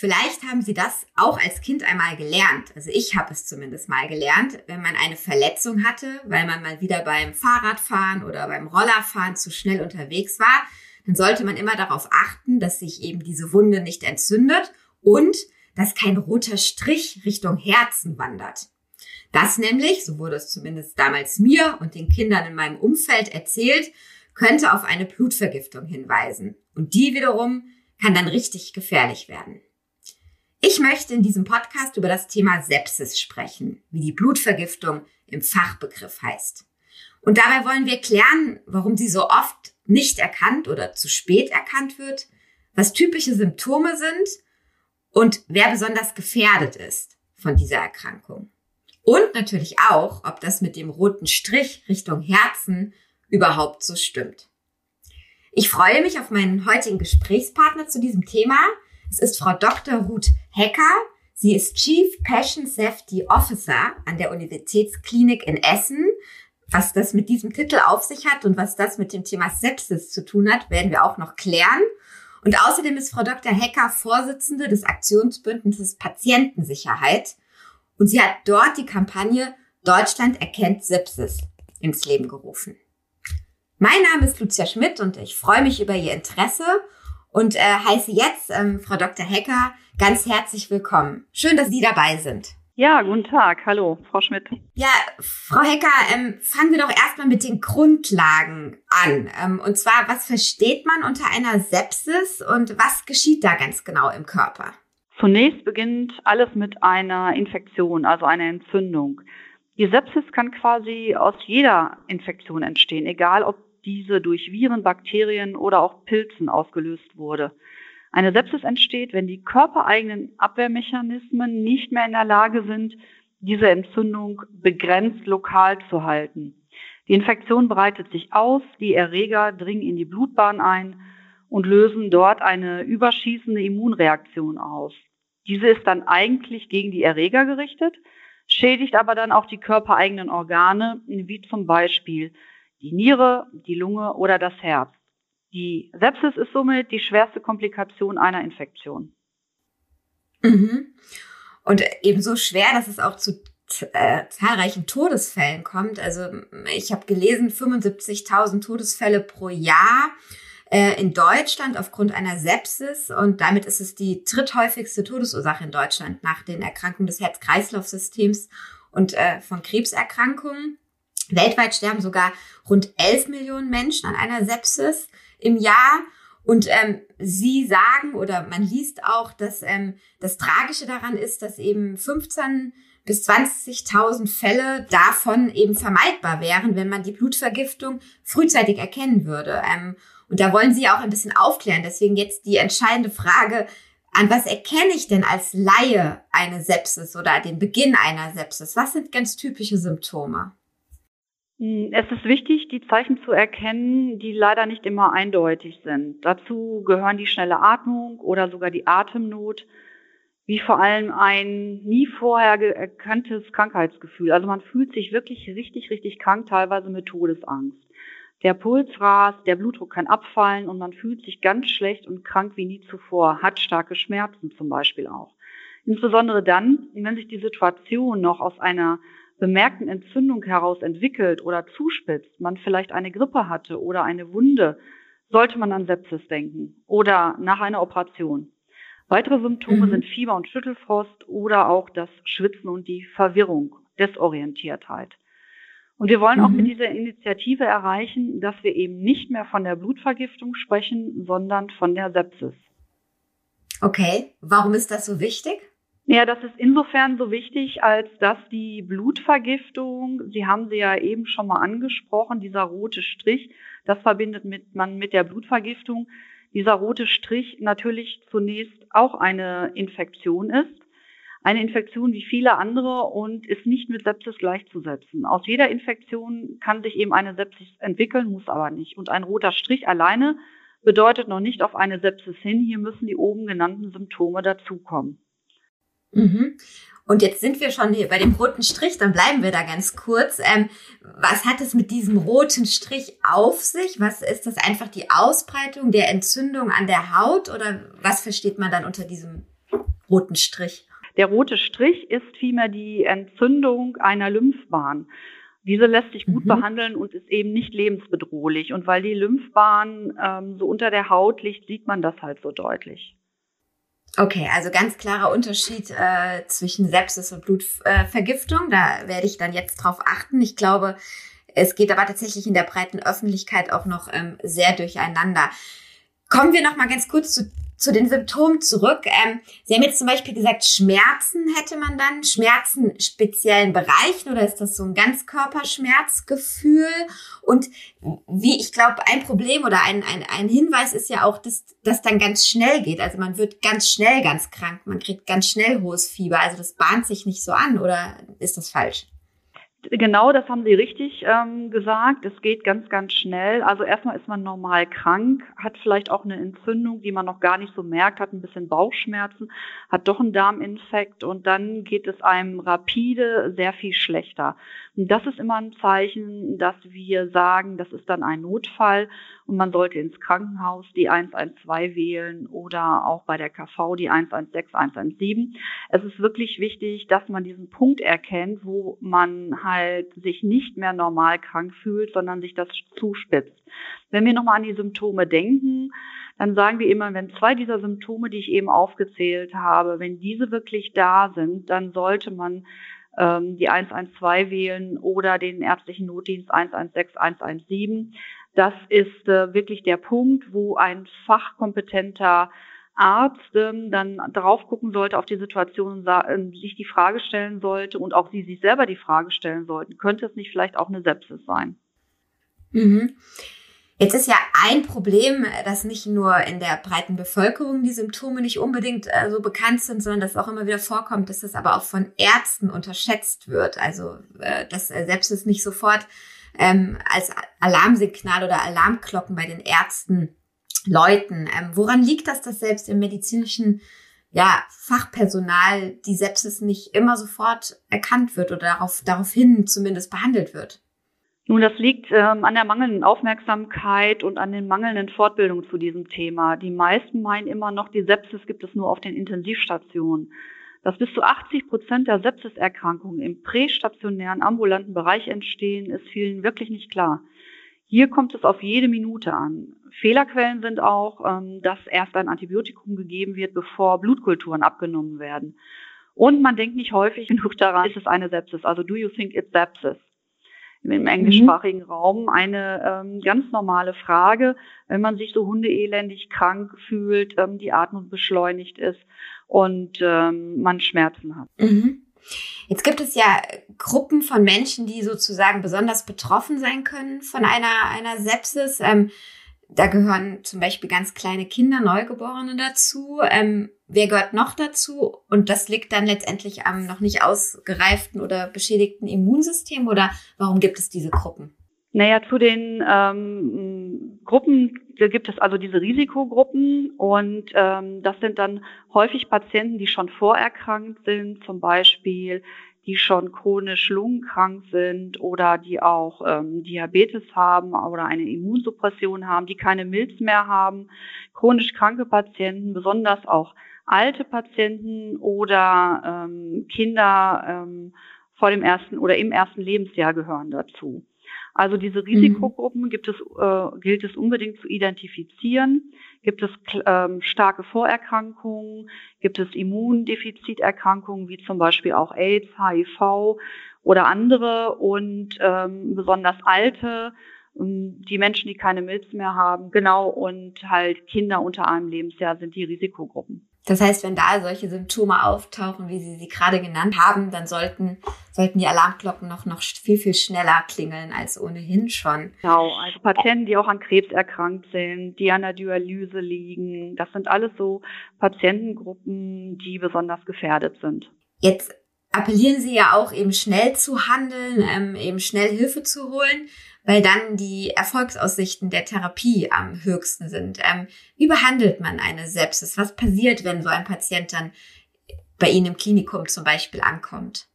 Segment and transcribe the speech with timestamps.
[0.00, 2.72] Vielleicht haben Sie das auch als Kind einmal gelernt.
[2.74, 6.80] Also ich habe es zumindest mal gelernt, wenn man eine Verletzung hatte, weil man mal
[6.80, 10.62] wieder beim Fahrradfahren oder beim Rollerfahren zu schnell unterwegs war,
[11.04, 14.72] dann sollte man immer darauf achten, dass sich eben diese Wunde nicht entzündet
[15.02, 15.36] und
[15.74, 18.68] dass kein roter Strich Richtung Herzen wandert.
[19.32, 23.92] Das nämlich, so wurde es zumindest damals mir und den Kindern in meinem Umfeld erzählt,
[24.40, 26.56] könnte auf eine Blutvergiftung hinweisen.
[26.74, 27.64] Und die wiederum
[28.00, 29.60] kann dann richtig gefährlich werden.
[30.62, 36.22] Ich möchte in diesem Podcast über das Thema Sepsis sprechen, wie die Blutvergiftung im Fachbegriff
[36.22, 36.64] heißt.
[37.20, 41.98] Und dabei wollen wir klären, warum sie so oft nicht erkannt oder zu spät erkannt
[41.98, 42.26] wird,
[42.74, 44.28] was typische Symptome sind
[45.10, 48.50] und wer besonders gefährdet ist von dieser Erkrankung.
[49.02, 52.94] Und natürlich auch, ob das mit dem roten Strich Richtung Herzen
[53.30, 54.48] überhaupt so stimmt.
[55.52, 58.56] Ich freue mich auf meinen heutigen Gesprächspartner zu diesem Thema,
[59.10, 59.94] es ist Frau Dr.
[59.94, 60.88] Ruth Hecker.
[61.34, 66.06] Sie ist Chief Passion Safety Officer an der Universitätsklinik in Essen.
[66.68, 70.10] Was das mit diesem Titel auf sich hat und was das mit dem Thema Sepsis
[70.10, 71.82] zu tun hat, werden wir auch noch klären.
[72.44, 73.52] Und außerdem ist Frau Dr.
[73.52, 77.34] Hecker Vorsitzende des Aktionsbündnisses Patientensicherheit.
[77.98, 81.38] Und sie hat dort die Kampagne Deutschland erkennt Sepsis
[81.80, 82.76] ins Leben gerufen.
[83.82, 86.64] Mein Name ist Lucia Schmidt und ich freue mich über Ihr Interesse
[87.30, 89.24] und äh, heiße jetzt ähm, Frau Dr.
[89.24, 91.24] Hecker ganz herzlich willkommen.
[91.32, 92.50] Schön, dass Sie dabei sind.
[92.74, 93.64] Ja, guten Tag.
[93.64, 94.46] Hallo, Frau Schmidt.
[94.74, 99.30] Ja, Frau Hecker, ähm, fangen wir doch erstmal mit den Grundlagen an.
[99.42, 104.10] Ähm, und zwar, was versteht man unter einer Sepsis und was geschieht da ganz genau
[104.10, 104.74] im Körper?
[105.20, 109.22] Zunächst beginnt alles mit einer Infektion, also einer Entzündung.
[109.78, 115.80] Die Sepsis kann quasi aus jeder Infektion entstehen, egal ob diese durch Viren, Bakterien oder
[115.80, 117.52] auch Pilzen ausgelöst wurde.
[118.12, 122.96] Eine Sepsis entsteht, wenn die körpereigenen Abwehrmechanismen nicht mehr in der Lage sind,
[123.40, 126.54] diese Entzündung begrenzt lokal zu halten.
[127.08, 131.00] Die Infektion breitet sich aus, die Erreger dringen in die Blutbahn ein
[131.48, 134.94] und lösen dort eine überschießende Immunreaktion aus.
[135.46, 137.96] Diese ist dann eigentlich gegen die Erreger gerichtet,
[138.46, 142.32] schädigt aber dann auch die körpereigenen Organe, wie zum Beispiel
[142.80, 144.90] die Niere, die Lunge oder das Herz.
[145.52, 149.14] Die Sepsis ist somit die schwerste Komplikation einer Infektion.
[150.42, 150.94] Mhm.
[151.64, 153.42] Und ebenso schwer, dass es auch zu
[153.92, 156.00] äh, zahlreichen Todesfällen kommt.
[156.00, 156.26] Also
[156.74, 160.10] ich habe gelesen, 75.000 Todesfälle pro Jahr
[160.70, 166.22] äh, in Deutschland aufgrund einer Sepsis und damit ist es die dritthäufigste Todesursache in Deutschland
[166.22, 168.48] nach den Erkrankungen des Herz-Kreislauf-Systems
[168.90, 170.78] und äh, von Krebserkrankungen.
[171.36, 172.32] Weltweit sterben sogar
[172.68, 175.08] rund 11 Millionen Menschen an einer Sepsis
[175.38, 176.00] im Jahr.
[176.44, 181.58] Und ähm, sie sagen oder man liest auch, dass ähm, das Tragische daran ist, dass
[181.58, 182.72] eben 15
[183.04, 189.62] bis 20.000 Fälle davon eben vermeidbar wären, wenn man die Blutvergiftung frühzeitig erkennen würde.
[189.70, 189.96] Ähm,
[190.28, 191.82] und da wollen Sie auch ein bisschen aufklären.
[191.82, 193.66] Deswegen jetzt die entscheidende Frage,
[194.12, 198.76] an was erkenne ich denn als Laie eine Sepsis oder den Beginn einer Sepsis?
[198.76, 200.52] Was sind ganz typische Symptome?
[201.60, 206.24] Hm, es ist wichtig, die Zeichen zu erkennen, die leider nicht immer eindeutig sind.
[206.24, 209.66] Dazu gehören die schnelle Atmung oder sogar die Atemnot,
[210.46, 214.32] wie vor allem ein nie vorher erkanntes Krankheitsgefühl.
[214.32, 217.78] Also man fühlt sich wirklich richtig, richtig krank, teilweise mit Todesangst.
[218.42, 222.52] Der Puls rast, der Blutdruck kann abfallen und man fühlt sich ganz schlecht und krank
[222.56, 225.34] wie nie zuvor, hat starke Schmerzen zum Beispiel auch.
[225.84, 228.98] Insbesondere dann, wenn sich die Situation noch aus einer
[229.40, 234.78] bemerkten Entzündung heraus entwickelt oder zuspitzt, man vielleicht eine Grippe hatte oder eine Wunde,
[235.30, 238.52] sollte man an Sepsis denken oder nach einer Operation.
[239.08, 239.90] Weitere Symptome mhm.
[239.90, 245.10] sind Fieber und Schüttelfrost oder auch das Schwitzen und die Verwirrung, Desorientiertheit.
[245.96, 246.44] Und wir wollen mhm.
[246.44, 246.70] auch mit mhm.
[246.70, 252.12] dieser Initiative erreichen, dass wir eben nicht mehr von der Blutvergiftung sprechen, sondern von der
[252.12, 252.54] Sepsis.
[253.82, 255.60] Okay, warum ist das so wichtig?
[256.06, 261.26] Ja, das ist insofern so wichtig, als dass die Blutvergiftung, Sie haben sie ja eben
[261.26, 263.54] schon mal angesprochen, dieser rote Strich,
[263.84, 266.08] das verbindet mit, man mit der Blutvergiftung.
[266.52, 270.80] Dieser rote Strich natürlich zunächst auch eine Infektion ist.
[271.42, 275.24] Eine Infektion wie viele andere und ist nicht mit Sepsis gleichzusetzen.
[275.24, 278.98] Aus jeder Infektion kann sich eben eine Sepsis entwickeln, muss aber nicht.
[278.98, 280.36] Und ein roter Strich alleine
[280.82, 282.60] bedeutet noch nicht auf eine Sepsis hin.
[282.60, 285.18] Hier müssen die oben genannten Symptome dazukommen.
[286.12, 286.56] Mhm.
[287.06, 289.96] Und jetzt sind wir schon hier bei dem roten Strich, dann bleiben wir da ganz
[289.96, 290.38] kurz.
[290.38, 290.68] Ähm,
[291.20, 293.98] was hat es mit diesem roten Strich auf sich?
[293.98, 298.70] Was ist das einfach die Ausbreitung der Entzündung an der Haut oder was versteht man
[298.70, 299.46] dann unter diesem
[300.08, 300.86] roten Strich?
[301.16, 305.08] Der rote Strich ist vielmehr die Entzündung einer Lymphbahn.
[305.64, 306.48] Diese lässt sich gut mhm.
[306.48, 308.72] behandeln und ist eben nicht lebensbedrohlich.
[308.72, 312.52] Und weil die Lymphbahn ähm, so unter der Haut liegt, sieht man das halt so
[312.52, 313.16] deutlich.
[314.16, 318.70] Okay, also ganz klarer Unterschied äh, zwischen Sepsis und Blutvergiftung.
[318.70, 320.40] Da werde ich dann jetzt drauf achten.
[320.40, 320.96] Ich glaube,
[321.54, 325.50] es geht aber tatsächlich in der breiten Öffentlichkeit auch noch ähm, sehr durcheinander.
[326.28, 329.06] Kommen wir noch mal ganz kurz zu zu den Symptomen zurück.
[329.06, 334.46] Ähm, Sie haben jetzt zum Beispiel gesagt, Schmerzen hätte man dann, Schmerzen speziellen Bereichen oder
[334.46, 336.86] ist das so ein Ganzkörperschmerzgefühl?
[337.42, 337.68] Und
[338.28, 342.02] wie ich glaube, ein Problem oder ein, ein, ein Hinweis ist ja auch, dass das
[342.02, 343.00] dann ganz schnell geht.
[343.00, 346.38] Also man wird ganz schnell ganz krank, man kriegt ganz schnell hohes Fieber.
[346.40, 349.06] Also das bahnt sich nicht so an oder ist das falsch?
[349.82, 352.26] Genau, das haben Sie richtig ähm, gesagt.
[352.26, 353.62] Es geht ganz, ganz schnell.
[353.62, 357.56] Also erstmal ist man normal krank, hat vielleicht auch eine Entzündung, die man noch gar
[357.56, 359.50] nicht so merkt, hat ein bisschen Bauchschmerzen,
[359.88, 364.56] hat doch einen Darminfekt und dann geht es einem rapide sehr viel schlechter.
[364.96, 369.08] Und das ist immer ein Zeichen, dass wir sagen, das ist dann ein Notfall
[369.46, 374.74] und man sollte ins Krankenhaus die 112 wählen oder auch bei der KV die 116,
[374.74, 375.56] 117.
[375.88, 380.92] Es ist wirklich wichtig, dass man diesen Punkt erkennt, wo man halt sich nicht mehr
[380.92, 382.68] normal krank fühlt, sondern sich das
[382.98, 383.62] zuspitzt.
[384.10, 385.92] Wenn wir nochmal an die Symptome denken,
[386.38, 390.50] dann sagen wir immer, wenn zwei dieser Symptome, die ich eben aufgezählt habe, wenn diese
[390.50, 392.64] wirklich da sind, dann sollte man
[393.18, 398.14] ähm, die 112 wählen oder den ärztlichen Notdienst 116, 117.
[398.54, 402.50] Das ist äh, wirklich der Punkt, wo ein fachkompetenter
[403.00, 407.98] Arzt ähm, dann drauf gucken sollte auf die Situation, äh, sich die Frage stellen sollte
[407.98, 411.02] und auch Sie sich selber die Frage stellen sollten, könnte es nicht vielleicht auch eine
[411.02, 411.76] Sepsis sein?
[412.72, 413.16] Mhm.
[413.98, 414.36] Jetzt ist ja
[414.66, 419.40] ein Problem, dass nicht nur in der breiten Bevölkerung die Symptome nicht unbedingt äh, so
[419.40, 423.48] bekannt sind, sondern dass auch immer wieder vorkommt, dass das aber auch von Ärzten unterschätzt
[423.48, 423.76] wird.
[423.78, 426.06] Also äh, dass äh, selbst es nicht sofort
[426.58, 427.30] ähm, als
[427.60, 430.34] Alarmsignal oder Alarmglocken bei den Ärzten
[430.86, 431.48] läuten.
[431.58, 433.80] Ähm, woran liegt das, dass selbst im medizinischen
[434.32, 440.80] ja, Fachpersonal die Sepsis nicht immer sofort erkannt wird oder darauf, daraufhin zumindest behandelt wird?
[441.46, 446.06] Nun, das liegt ähm, an der mangelnden Aufmerksamkeit und an den mangelnden Fortbildungen zu diesem
[446.08, 446.56] Thema.
[446.56, 450.32] Die meisten meinen immer noch, die Sepsis gibt es nur auf den Intensivstationen.
[450.82, 456.70] Dass bis zu 80 Prozent der Sepsiserkrankungen im prästationären ambulanten Bereich entstehen, ist vielen wirklich
[456.70, 457.20] nicht klar.
[457.86, 459.74] Hier kommt es auf jede Minute an.
[460.00, 465.58] Fehlerquellen sind auch, ähm, dass erst ein Antibiotikum gegeben wird, bevor Blutkulturen abgenommen werden.
[466.14, 468.64] Und man denkt nicht häufig genug daran, ist es eine Sepsis?
[468.64, 469.96] Also do you think it's sepsis?
[470.82, 471.90] im englischsprachigen mhm.
[471.90, 474.56] Raum eine ähm, ganz normale Frage,
[474.88, 479.00] wenn man sich so hundeelendig krank fühlt, ähm, die Atmung beschleunigt ist
[479.46, 481.48] und ähm, man Schmerzen hat.
[481.58, 482.06] Mhm.
[482.68, 483.42] Jetzt gibt es ja
[483.78, 488.80] Gruppen von Menschen, die sozusagen besonders betroffen sein können von einer, einer Sepsis.
[488.80, 489.10] Ähm,
[489.74, 493.20] da gehören zum Beispiel ganz kleine Kinder, Neugeborene dazu.
[493.28, 495.16] Ähm, wer gehört noch dazu?
[495.28, 500.78] Und das liegt dann letztendlich am noch nicht ausgereiften oder beschädigten Immunsystem oder warum gibt
[500.78, 501.54] es diese Gruppen?
[501.92, 508.64] Naja, zu den ähm, Gruppen gibt es also diese Risikogruppen und ähm, das sind dann
[508.94, 512.42] häufig Patienten, die schon vorerkrankt sind, zum Beispiel
[512.86, 519.46] die schon chronisch lungenkrank sind oder die auch ähm, Diabetes haben oder eine Immunsuppression haben,
[519.46, 520.88] die keine Milz mehr haben,
[521.34, 523.54] chronisch kranke Patienten, besonders auch
[523.86, 527.92] alte Patienten oder ähm, Kinder ähm,
[528.36, 531.04] vor dem ersten oder im ersten Lebensjahr gehören dazu.
[531.54, 532.90] Also diese Risikogruppen mhm.
[532.90, 535.92] gibt es, äh, gilt es unbedingt zu identifizieren.
[536.22, 536.50] Gibt es
[536.86, 538.88] ähm, starke Vorerkrankungen?
[539.20, 543.36] Gibt es Immundefiziterkrankungen wie zum Beispiel auch AIDS, HIV
[543.82, 544.76] oder andere?
[544.76, 547.12] Und ähm, besonders alte,
[547.58, 552.36] ähm, die Menschen, die keine Milz mehr haben, genau, und halt Kinder unter einem Lebensjahr
[552.36, 553.49] sind die Risikogruppen.
[553.66, 557.98] Das heißt, wenn da solche Symptome auftauchen, wie Sie sie gerade genannt haben, dann sollten,
[558.32, 562.32] sollten die Alarmglocken noch, noch viel, viel schneller klingeln als ohnehin schon.
[562.40, 567.08] Genau, also Patienten, die auch an Krebs erkrankt sind, die an der Dialyse liegen, das
[567.12, 567.82] sind alles so
[568.18, 571.10] Patientengruppen, die besonders gefährdet sind.
[571.40, 571.74] Jetzt
[572.12, 576.48] appellieren Sie ja auch eben schnell zu handeln, ähm, eben schnell Hilfe zu holen
[576.84, 580.58] weil dann die Erfolgsaussichten der Therapie am höchsten sind.
[580.62, 582.78] Ähm, wie behandelt man eine Sepsis?
[582.78, 584.52] Was passiert, wenn so ein Patient dann
[585.38, 587.49] bei Ihnen im Klinikum zum Beispiel ankommt?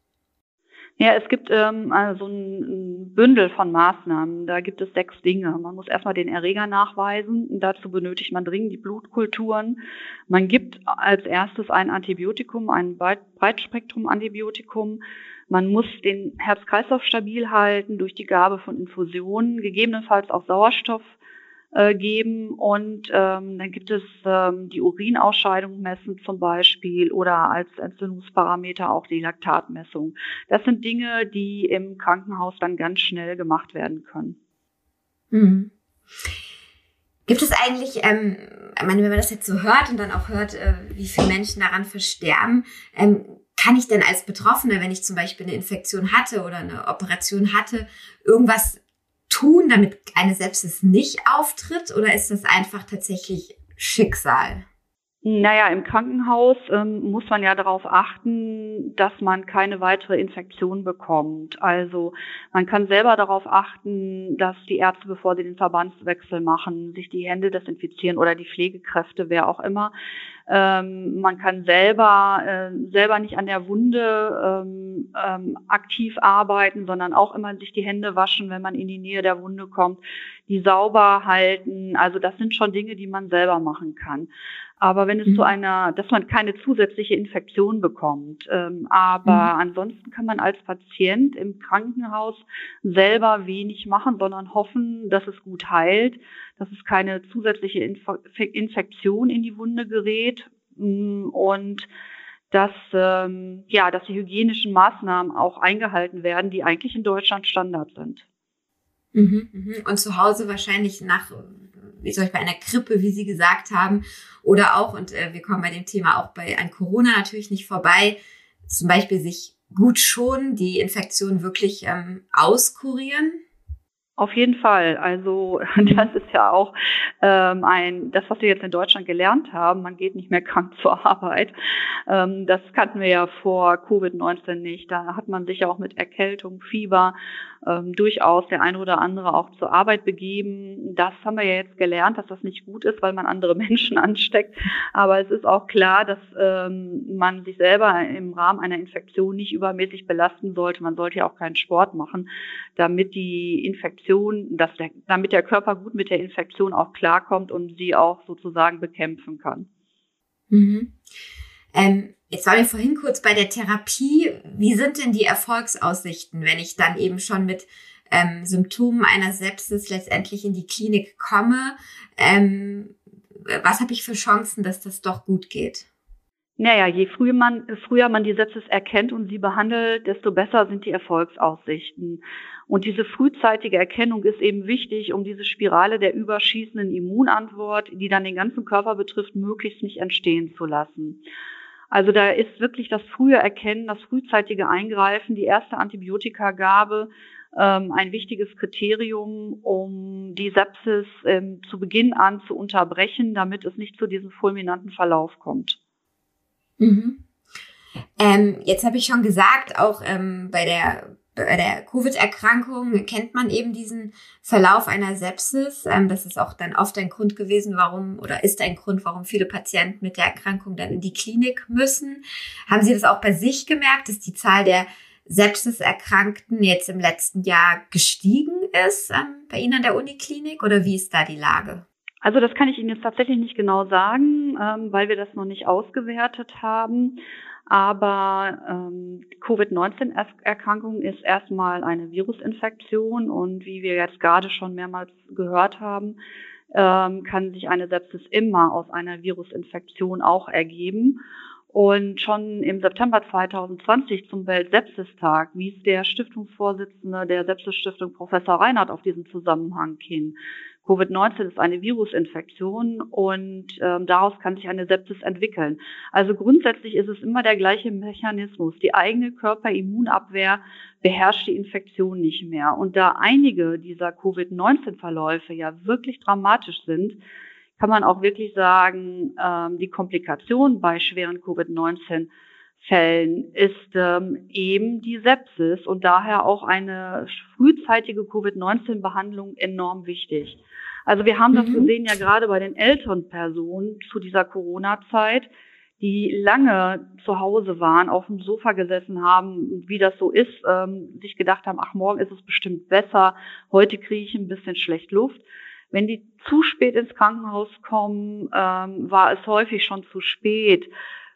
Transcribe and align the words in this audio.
Ja, 0.97 1.13
es 1.15 1.27
gibt 1.27 1.49
ähm, 1.51 1.91
also 1.91 2.25
ein 2.25 3.13
Bündel 3.13 3.49
von 3.49 3.69
Maßnahmen. 3.71 4.47
Da 4.47 4.61
gibt 4.61 4.79
es 4.79 4.93
sechs 4.93 5.13
Dinge. 5.23 5.51
Man 5.57 5.75
muss 5.75 5.89
erstmal 5.89 6.13
den 6.13 6.29
Erreger 6.29 6.67
nachweisen. 6.67 7.59
Dazu 7.59 7.91
benötigt 7.91 8.31
man 8.31 8.45
dringend 8.45 8.71
die 8.71 8.77
Blutkulturen. 8.77 9.81
Man 10.29 10.47
gibt 10.47 10.79
als 10.85 11.25
erstes 11.25 11.69
ein 11.69 11.89
Antibiotikum, 11.89 12.69
ein 12.69 12.97
Breitspektrum-Antibiotikum. 12.97 15.03
Man 15.49 15.67
muss 15.67 15.85
den 16.01 16.37
Herz-Kreislauf 16.39 17.03
stabil 17.03 17.49
halten 17.49 17.97
durch 17.97 18.15
die 18.15 18.25
Gabe 18.25 18.59
von 18.59 18.77
Infusionen, 18.77 19.61
gegebenenfalls 19.61 20.29
auch 20.29 20.45
Sauerstoff 20.45 21.03
äh, 21.75 21.93
geben. 21.93 22.51
Und 22.51 23.09
ähm, 23.11 23.59
dann 23.59 23.71
gibt 23.71 23.91
es 23.91 24.01
ähm, 24.23 24.69
die 24.69 24.81
Urinausscheidung 24.81 25.81
messen 25.81 26.17
zum 26.25 26.39
Beispiel 26.39 27.11
oder 27.11 27.51
als 27.51 27.67
Entzündungsparameter 27.77 28.89
auch 28.89 29.05
die 29.07 29.19
Laktatmessung. 29.19 30.15
Das 30.47 30.63
sind 30.63 30.83
Dinge, 30.85 31.27
die 31.27 31.65
im 31.65 31.97
Krankenhaus 31.97 32.55
dann 32.59 32.77
ganz 32.77 33.01
schnell 33.01 33.35
gemacht 33.35 33.73
werden 33.73 34.03
können. 34.03 34.37
Mhm. 35.29 35.71
Gibt 37.27 37.41
es 37.41 37.51
eigentlich, 37.51 38.03
ähm, 38.03 38.37
ich 38.77 38.85
meine, 38.85 39.01
wenn 39.01 39.09
man 39.09 39.17
das 39.17 39.31
jetzt 39.31 39.45
so 39.45 39.61
hört 39.61 39.89
und 39.89 39.97
dann 39.97 40.11
auch 40.11 40.29
hört, 40.29 40.53
äh, 40.53 40.75
wie 40.93 41.07
viele 41.07 41.27
Menschen 41.27 41.59
daran 41.59 41.83
versterben, 41.83 42.63
ähm, 42.95 43.25
kann 43.57 43.75
ich 43.75 43.87
denn 43.87 44.03
als 44.03 44.25
Betroffene, 44.25 44.79
wenn 44.79 44.91
ich 44.91 45.03
zum 45.03 45.15
Beispiel 45.15 45.45
eine 45.45 45.55
Infektion 45.55 46.11
hatte 46.11 46.43
oder 46.43 46.57
eine 46.57 46.87
Operation 46.87 47.53
hatte, 47.53 47.87
irgendwas 48.23 48.79
damit 49.69 49.99
eine 50.15 50.35
Sepsis 50.35 50.83
nicht 50.83 51.19
auftritt? 51.31 51.95
Oder 51.95 52.13
ist 52.13 52.31
das 52.31 52.43
einfach 52.45 52.83
tatsächlich 52.83 53.57
Schicksal? 53.75 54.65
Naja, 55.27 55.69
im 55.69 55.83
Krankenhaus 55.83 56.55
ähm, 56.69 57.09
muss 57.09 57.27
man 57.31 57.41
ja 57.41 57.55
darauf 57.55 57.83
achten, 57.83 58.95
dass 58.95 59.11
man 59.21 59.47
keine 59.47 59.79
weitere 59.79 60.21
Infektion 60.21 60.83
bekommt. 60.83 61.59
Also 61.63 62.13
man 62.53 62.67
kann 62.67 62.85
selber 62.85 63.15
darauf 63.15 63.41
achten, 63.47 64.37
dass 64.37 64.55
die 64.69 64.77
Ärzte, 64.77 65.07
bevor 65.07 65.35
sie 65.35 65.41
den 65.41 65.57
Verbandswechsel 65.57 66.41
machen, 66.41 66.93
sich 66.93 67.09
die 67.09 67.27
Hände 67.27 67.49
desinfizieren 67.49 68.19
oder 68.19 68.35
die 68.35 68.45
Pflegekräfte, 68.45 69.27
wer 69.31 69.49
auch 69.49 69.59
immer. 69.61 69.93
Ähm, 70.47 71.19
man 71.21 71.39
kann 71.39 71.65
selber 71.65 72.43
äh, 72.45 72.91
selber 72.91 73.17
nicht 73.17 73.35
an 73.35 73.47
der 73.47 73.67
Wunde 73.67 74.63
ähm, 74.63 75.11
ähm, 75.25 75.57
aktiv 75.67 76.15
arbeiten, 76.19 76.85
sondern 76.85 77.15
auch 77.15 77.33
immer 77.33 77.55
sich 77.55 77.73
die 77.73 77.81
Hände 77.81 78.15
waschen, 78.15 78.51
wenn 78.51 78.61
man 78.61 78.75
in 78.75 78.87
die 78.87 78.99
Nähe 78.99 79.23
der 79.23 79.41
Wunde 79.41 79.65
kommt, 79.65 79.97
die 80.47 80.61
sauber 80.61 81.25
halten. 81.25 81.95
Also 81.95 82.19
das 82.19 82.37
sind 82.37 82.53
schon 82.53 82.73
Dinge, 82.73 82.95
die 82.95 83.07
man 83.07 83.29
selber 83.29 83.59
machen 83.59 83.95
kann. 83.95 84.27
Aber 84.77 85.07
wenn 85.07 85.21
es 85.21 85.27
mhm. 85.27 85.35
zu 85.35 85.43
einer, 85.43 85.93
dass 85.93 86.09
man 86.11 86.27
keine 86.27 86.53
zusätzliche 86.63 87.15
Infektion 87.15 87.79
bekommt. 87.79 88.45
Ähm, 88.51 88.87
aber 88.89 89.31
mhm. 89.31 89.59
ansonsten 89.61 90.11
kann 90.11 90.25
man 90.25 90.39
als 90.39 90.57
Patient 90.63 91.35
im 91.35 91.59
Krankenhaus 91.59 92.35
selber 92.83 93.47
wenig 93.47 93.85
machen, 93.85 94.17
sondern 94.19 94.53
hoffen, 94.53 95.09
dass 95.09 95.25
es 95.27 95.41
gut 95.43 95.69
heilt, 95.69 96.19
dass 96.57 96.69
es 96.71 96.83
keine 96.83 97.21
zusätzliche 97.29 97.79
Inf 97.79 98.01
Infektion 98.37 99.29
in 99.29 99.43
die 99.43 99.57
Wunde 99.57 99.87
gerät 99.87 100.45
mm, 100.75 101.29
und 101.29 101.87
dass 102.51 102.71
ähm, 102.93 103.63
ja, 103.67 103.91
dass 103.91 104.05
die 104.05 104.15
hygienischen 104.15 104.73
Maßnahmen 104.73 105.35
auch 105.35 105.57
eingehalten 105.57 106.23
werden, 106.23 106.51
die 106.51 106.63
eigentlich 106.63 106.95
in 106.95 107.03
Deutschland 107.03 107.47
Standard 107.47 107.91
sind. 107.95 108.25
Mhm, 109.13 109.49
mhm. 109.51 109.75
Und 109.87 109.97
zu 109.97 110.17
Hause 110.17 110.47
wahrscheinlich 110.49 111.01
nach, 111.01 111.31
wie 112.05 112.13
soll 112.13 112.25
ich 112.25 112.31
bei 112.31 112.39
einer 112.39 112.53
Krippe, 112.53 113.01
wie 113.01 113.11
Sie 113.11 113.25
gesagt 113.25 113.71
haben, 113.71 114.05
oder 114.43 114.77
auch, 114.77 114.93
und 114.93 115.11
äh, 115.11 115.33
wir 115.33 115.41
kommen 115.41 115.61
bei 115.61 115.71
dem 115.71 115.85
Thema 115.85 116.23
auch 116.23 116.33
bei 116.33 116.57
an 116.57 116.69
Corona 116.69 117.17
natürlich 117.17 117.49
nicht 117.51 117.67
vorbei, 117.67 118.17
zum 118.67 118.87
Beispiel 118.87 119.19
sich 119.19 119.55
gut 119.73 119.99
schonen, 119.99 120.55
die 120.55 120.79
Infektion 120.79 121.41
wirklich 121.41 121.83
ähm, 121.87 122.25
auskurieren? 122.31 123.33
Auf 124.17 124.33
jeden 124.33 124.55
Fall. 124.55 124.95
Also 124.97 125.59
das 125.75 126.15
ist 126.15 126.31
ja 126.33 126.51
auch 126.51 126.73
ähm, 127.21 127.63
ein, 127.65 128.11
das, 128.11 128.23
was 128.29 128.39
wir 128.41 128.47
jetzt 128.47 128.63
in 128.63 128.71
Deutschland 128.71 129.05
gelernt 129.05 129.51
haben. 129.51 129.81
Man 129.81 129.97
geht 129.97 130.15
nicht 130.15 130.31
mehr 130.31 130.41
krank 130.41 130.73
zur 130.81 131.05
Arbeit. 131.05 131.51
Ähm, 132.07 132.45
das 132.45 132.61
kannten 132.73 132.99
wir 133.01 133.07
ja 133.07 133.27
vor 133.41 133.73
Covid-19 133.73 134.55
nicht. 134.55 134.89
Da 134.89 135.15
hat 135.15 135.27
man 135.27 135.45
sich 135.45 135.59
ja 135.59 135.67
auch 135.67 135.79
mit 135.79 135.97
Erkältung, 135.97 136.61
Fieber 136.61 137.13
ähm, 137.67 137.93
durchaus 137.93 138.47
der 138.47 138.61
eine 138.61 138.77
oder 138.77 139.01
andere 139.01 139.33
auch 139.33 139.49
zur 139.57 139.73
Arbeit 139.73 140.05
begeben. 140.05 140.95
Das 140.95 141.13
haben 141.23 141.37
wir 141.37 141.43
ja 141.43 141.55
jetzt 141.55 141.77
gelernt, 141.77 142.17
dass 142.17 142.27
das 142.27 142.43
nicht 142.43 142.65
gut 142.65 142.85
ist, 142.85 143.01
weil 143.01 143.13
man 143.13 143.25
andere 143.25 143.55
Menschen 143.55 143.97
ansteckt. 143.97 144.55
Aber 144.93 145.19
es 145.19 145.29
ist 145.31 145.45
auch 145.45 145.67
klar, 145.67 146.05
dass 146.05 146.19
ähm, 146.39 147.17
man 147.17 147.43
sich 147.43 147.57
selber 147.57 147.99
im 148.07 148.33
Rahmen 148.33 148.59
einer 148.59 148.77
Infektion 148.77 149.35
nicht 149.35 149.53
übermäßig 149.53 150.07
belasten 150.07 150.53
sollte. 150.53 150.83
Man 150.83 150.95
sollte 150.95 151.19
ja 151.19 151.27
auch 151.27 151.35
keinen 151.35 151.55
Sport 151.55 151.93
machen, 151.93 152.29
damit 152.75 153.15
die 153.15 153.65
Infektion, 153.65 154.04
dass 154.07 154.71
der, 154.77 154.89
damit 155.07 155.31
der 155.31 155.43
Körper 155.43 155.75
gut 155.75 155.95
mit 155.95 156.09
der 156.09 156.19
Infektion 156.19 156.73
auch 156.73 156.93
klarkommt 156.93 157.51
und 157.51 157.77
sie 157.77 157.95
auch 157.95 158.25
sozusagen 158.25 158.79
bekämpfen 158.79 159.37
kann. 159.37 159.69
Mhm. 160.49 160.93
Ähm, 161.73 162.13
jetzt 162.29 162.45
waren 162.45 162.57
wir 162.57 162.65
vorhin 162.65 162.95
kurz 162.95 163.21
bei 163.21 163.33
der 163.33 163.49
Therapie. 163.49 164.31
Wie 164.57 164.75
sind 164.75 165.03
denn 165.03 165.11
die 165.11 165.25
Erfolgsaussichten, 165.25 166.41
wenn 166.41 166.59
ich 166.59 166.75
dann 166.75 166.97
eben 166.97 167.19
schon 167.19 167.45
mit 167.45 167.67
ähm, 168.11 168.45
Symptomen 168.45 169.03
einer 169.03 169.33
Sepsis 169.33 169.89
letztendlich 169.89 170.45
in 170.45 170.53
die 170.53 170.67
Klinik 170.67 171.17
komme? 171.17 171.75
Ähm, 172.17 172.95
was 173.63 173.79
habe 173.79 173.93
ich 173.93 174.03
für 174.03 174.13
Chancen, 174.13 174.63
dass 174.63 174.81
das 174.81 175.01
doch 175.01 175.25
gut 175.25 175.49
geht? 175.49 175.85
Naja, 176.57 176.87
je 176.87 177.05
früher 177.07 177.33
man, 177.33 177.67
früher 177.85 178.07
man 178.07 178.23
die 178.23 178.33
Sepsis 178.33 178.63
erkennt 178.69 179.11
und 179.11 179.29
sie 179.29 179.39
behandelt, 179.39 180.07
desto 180.07 180.31
besser 180.31 180.67
sind 180.67 180.85
die 180.85 180.91
Erfolgsaussichten. 180.91 182.23
Und 182.67 182.85
diese 182.85 183.03
frühzeitige 183.03 183.77
Erkennung 183.77 184.23
ist 184.23 184.41
eben 184.41 184.65
wichtig, 184.65 185.11
um 185.11 185.25
diese 185.25 185.43
Spirale 185.43 185.99
der 185.99 186.15
überschießenden 186.15 186.95
Immunantwort, 186.95 187.89
die 187.91 188.07
dann 188.07 188.23
den 188.23 188.35
ganzen 188.35 188.63
Körper 188.63 188.95
betrifft, 188.95 189.35
möglichst 189.35 189.83
nicht 189.83 189.97
entstehen 189.97 190.53
zu 190.55 190.65
lassen. 190.65 191.21
Also 191.89 192.13
da 192.13 192.29
ist 192.29 192.59
wirklich 192.59 192.87
das 192.87 193.01
frühe 193.03 193.35
Erkennen, 193.35 193.87
das 193.87 194.01
frühzeitige 194.03 194.69
Eingreifen, 194.69 195.35
die 195.35 195.43
erste 195.43 195.77
Antibiotikagabe 195.77 197.09
ähm, 197.57 197.91
ein 197.91 198.11
wichtiges 198.13 198.55
Kriterium, 198.57 199.59
um 199.61 200.35
die 200.35 200.51
Sepsis 200.51 201.05
ähm, 201.25 201.61
zu 201.69 201.79
Beginn 201.79 202.13
an 202.13 202.41
zu 202.47 202.55
unterbrechen, 202.55 203.33
damit 203.33 203.65
es 203.65 203.75
nicht 203.77 203.97
zu 203.97 204.07
diesem 204.07 204.31
fulminanten 204.31 204.91
Verlauf 204.91 205.37
kommt. 205.39 205.84
Mhm. 206.77 207.23
Ähm, 208.19 208.61
jetzt 208.63 208.83
habe 208.83 208.97
ich 208.97 209.05
schon 209.05 209.23
gesagt, 209.23 209.77
auch 209.77 210.01
ähm, 210.05 210.49
bei 210.51 210.65
der 210.65 211.17
bei 211.35 211.57
der 211.57 211.81
Covid-Erkrankung 211.83 213.05
kennt 213.05 213.33
man 213.33 213.49
eben 213.49 213.73
diesen 213.73 214.13
Verlauf 214.41 214.87
einer 214.87 215.15
Sepsis. 215.15 215.85
Ähm, 215.85 216.07
das 216.07 216.25
ist 216.25 216.39
auch 216.39 216.53
dann 216.53 216.75
oft 216.75 216.97
ein 216.97 217.09
Grund 217.09 217.35
gewesen, 217.35 217.75
warum 217.75 218.19
oder 218.19 218.43
ist 218.43 218.61
ein 218.61 218.75
Grund, 218.75 219.03
warum 219.03 219.25
viele 219.25 219.45
Patienten 219.45 219.99
mit 220.01 220.17
der 220.17 220.25
Erkrankung 220.25 220.77
dann 220.77 220.91
in 220.91 221.01
die 221.01 221.13
Klinik 221.13 221.65
müssen. 221.67 222.23
Haben 222.67 222.83
Sie 222.83 222.93
das 222.93 223.03
auch 223.03 223.19
bei 223.19 223.33
sich 223.33 223.67
gemerkt, 223.67 224.07
dass 224.07 224.19
die 224.19 224.33
Zahl 224.33 224.63
der 224.63 224.87
Sepsis-Erkrankten 225.25 226.63
jetzt 226.63 226.87
im 226.87 226.99
letzten 226.99 227.43
Jahr 227.43 227.81
gestiegen 227.91 228.61
ist 228.87 229.11
ähm, 229.11 229.45
bei 229.49 229.59
Ihnen 229.59 229.73
an 229.73 229.81
der 229.81 229.95
Uniklinik 229.95 230.63
oder 230.63 230.85
wie 230.85 230.95
ist 230.95 231.13
da 231.13 231.25
die 231.25 231.37
Lage? 231.37 231.85
Also 232.25 232.39
das 232.39 232.55
kann 232.55 232.69
ich 232.69 232.79
Ihnen 232.79 232.89
jetzt 232.89 233.03
tatsächlich 233.03 233.37
nicht 233.37 233.53
genau 233.53 233.85
sagen, 233.85 234.57
ähm, 234.59 234.91
weil 234.91 235.09
wir 235.09 235.15
das 235.15 235.31
noch 235.35 235.45
nicht 235.45 235.67
ausgewertet 235.67 236.51
haben. 236.59 237.19
Aber 237.67 238.57
ähm, 238.67 239.25
Covid-19-Erkrankung 239.41 241.03
ist 241.03 241.23
erstmal 241.23 241.83
eine 241.83 242.09
Virusinfektion 242.09 243.29
und 243.29 243.63
wie 243.67 243.83
wir 243.83 243.93
jetzt 243.93 244.19
gerade 244.19 244.49
schon 244.49 244.73
mehrmals 244.73 245.11
gehört 245.35 245.79
haben, 245.79 246.15
ähm, 246.73 247.21
kann 247.21 247.51
sich 247.51 247.69
eine 247.69 247.87
Sepsis 247.87 248.23
immer 248.31 248.73
aus 248.73 248.89
einer 248.89 249.21
Virusinfektion 249.21 250.23
auch 250.23 250.49
ergeben. 250.49 251.19
Und 251.67 252.21
schon 252.21 252.63
im 252.63 252.81
September 252.81 253.21
2020 253.29 254.29
zum 254.29 254.47
Weltsepsistag 254.47 255.49
wies 255.53 255.83
der 255.83 256.05
Stiftungsvorsitzende 256.05 257.27
der 257.27 257.45
Sepsis-Stiftung 257.45 258.13
Professor 258.13 258.55
Reinhardt 258.55 258.89
auf 258.89 259.03
diesen 259.03 259.27
Zusammenhang 259.27 259.97
hin. 259.99 260.35
Covid-19 260.85 261.49
ist 261.49 261.59
eine 261.59 261.81
Virusinfektion 261.81 263.01
und 263.01 263.67
ähm, 263.81 264.05
daraus 264.05 264.39
kann 264.39 264.55
sich 264.55 264.69
eine 264.69 264.85
Sepsis 264.85 265.21
entwickeln. 265.23 265.79
Also 266.11 266.35
grundsätzlich 266.35 266.95
ist 266.95 267.09
es 267.09 267.21
immer 267.23 267.41
der 267.41 267.57
gleiche 267.57 267.91
Mechanismus. 267.91 268.77
Die 268.79 268.93
eigene 268.93 269.31
Körperimmunabwehr 269.31 270.59
beherrscht 271.01 271.47
die 271.47 271.55
Infektion 271.55 272.21
nicht 272.21 272.47
mehr. 272.47 272.77
Und 272.77 272.95
da 272.95 273.15
einige 273.19 273.79
dieser 273.79 274.11
Covid-19-Verläufe 274.11 275.53
ja 275.53 275.73
wirklich 275.83 276.19
dramatisch 276.19 276.83
sind, 276.85 277.13
kann 277.79 277.89
man 277.89 278.03
auch 278.03 278.21
wirklich 278.21 278.53
sagen, 278.53 279.35
ähm, 279.43 279.79
die 279.79 279.89
Komplikation 279.89 280.81
bei 280.81 280.99
schweren 280.99 281.37
Covid-19 281.39 282.27
Fällen 282.87 283.51
ist 283.53 283.95
ähm, 283.95 284.47
eben 284.49 285.01
die 285.01 285.17
Sepsis 285.17 285.87
und 285.87 286.03
daher 286.03 286.45
auch 286.45 286.63
eine 286.63 287.25
frühzeitige 287.55 288.25
Covid-19-Behandlung 288.25 289.55
enorm 289.57 290.05
wichtig. 290.05 290.57
Also 291.05 291.23
wir 291.23 291.39
haben 291.39 291.53
mhm. 291.53 291.57
das 291.57 291.65
gesehen 291.67 292.05
ja 292.05 292.15
gerade 292.15 292.47
bei 292.47 292.59
den 292.59 292.75
älteren 292.75 293.29
Personen 293.29 293.99
zu 294.11 294.19
dieser 294.19 294.43
Corona-Zeit, 294.43 295.49
die 296.01 296.35
lange 296.43 297.07
zu 297.23 297.39
Hause 297.39 297.79
waren, 297.79 298.09
auf 298.09 298.25
dem 298.25 298.39
Sofa 298.39 298.73
gesessen 298.73 299.23
haben, 299.23 299.83
wie 299.87 299.97
das 299.97 300.17
so 300.19 300.31
ist, 300.31 300.53
ähm, 300.67 301.17
sich 301.21 301.37
gedacht 301.37 301.65
haben, 301.65 301.79
ach, 301.79 301.93
morgen 301.93 302.19
ist 302.19 302.31
es 302.31 302.41
bestimmt 302.41 302.89
besser, 302.89 303.35
heute 303.71 303.97
kriege 303.97 304.25
ich 304.25 304.35
ein 304.35 304.49
bisschen 304.49 304.75
schlecht 304.75 305.11
Luft. 305.11 305.39
Wenn 305.91 306.07
die 306.07 306.27
zu 306.49 306.63
spät 306.63 306.95
ins 306.95 307.13
Krankenhaus 307.15 307.69
kommen, 307.81 308.49
ähm, 308.53 309.09
war 309.09 309.31
es 309.31 309.47
häufig 309.47 309.85
schon 309.85 310.03
zu 310.11 310.19
spät, 310.19 310.89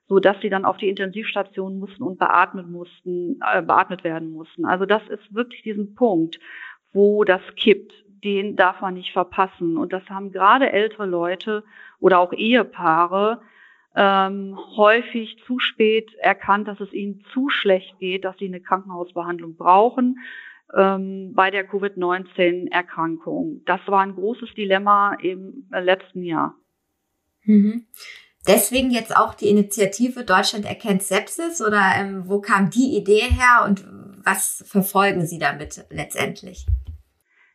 so 0.07 0.19
dass 0.19 0.41
sie 0.41 0.49
dann 0.49 0.65
auf 0.65 0.77
die 0.77 0.89
Intensivstation 0.89 1.79
mussten 1.79 2.03
und 2.03 2.17
beatmet 2.17 2.67
mussten, 2.67 3.39
äh, 3.41 3.61
beatmet 3.61 4.03
werden 4.03 4.31
mussten. 4.31 4.65
Also 4.65 4.85
das 4.85 5.07
ist 5.07 5.33
wirklich 5.33 5.61
diesen 5.61 5.95
Punkt, 5.95 6.39
wo 6.91 7.23
das 7.23 7.41
kippt. 7.55 7.93
Den 8.23 8.55
darf 8.55 8.81
man 8.81 8.95
nicht 8.95 9.13
verpassen. 9.13 9.77
Und 9.77 9.93
das 9.93 10.03
haben 10.09 10.31
gerade 10.31 10.71
ältere 10.71 11.05
Leute 11.05 11.63
oder 11.99 12.19
auch 12.19 12.33
Ehepaare 12.33 13.41
ähm, 13.95 14.57
häufig 14.77 15.37
zu 15.45 15.59
spät 15.59 16.13
erkannt, 16.19 16.67
dass 16.67 16.79
es 16.79 16.93
ihnen 16.93 17.23
zu 17.33 17.49
schlecht 17.49 17.97
geht, 17.99 18.23
dass 18.23 18.37
sie 18.37 18.47
eine 18.47 18.61
Krankenhausbehandlung 18.61 19.55
brauchen 19.55 20.19
ähm, 20.75 21.33
bei 21.33 21.51
der 21.51 21.65
Covid-19-Erkrankung. 21.67 23.61
Das 23.65 23.81
war 23.87 24.01
ein 24.01 24.15
großes 24.15 24.53
Dilemma 24.55 25.15
im 25.15 25.67
letzten 25.71 26.23
Jahr. 26.23 26.55
Mhm. 27.43 27.87
Deswegen 28.47 28.91
jetzt 28.91 29.15
auch 29.15 29.33
die 29.33 29.49
Initiative 29.49 30.23
Deutschland 30.23 30.65
erkennt 30.65 31.03
Sepsis 31.03 31.61
oder 31.61 31.81
ähm, 31.97 32.23
wo 32.27 32.39
kam 32.39 32.69
die 32.69 32.95
Idee 32.95 33.21
her 33.21 33.65
und 33.65 33.85
was 34.23 34.63
verfolgen 34.65 35.25
Sie 35.25 35.39
damit 35.39 35.85
letztendlich? 35.89 36.65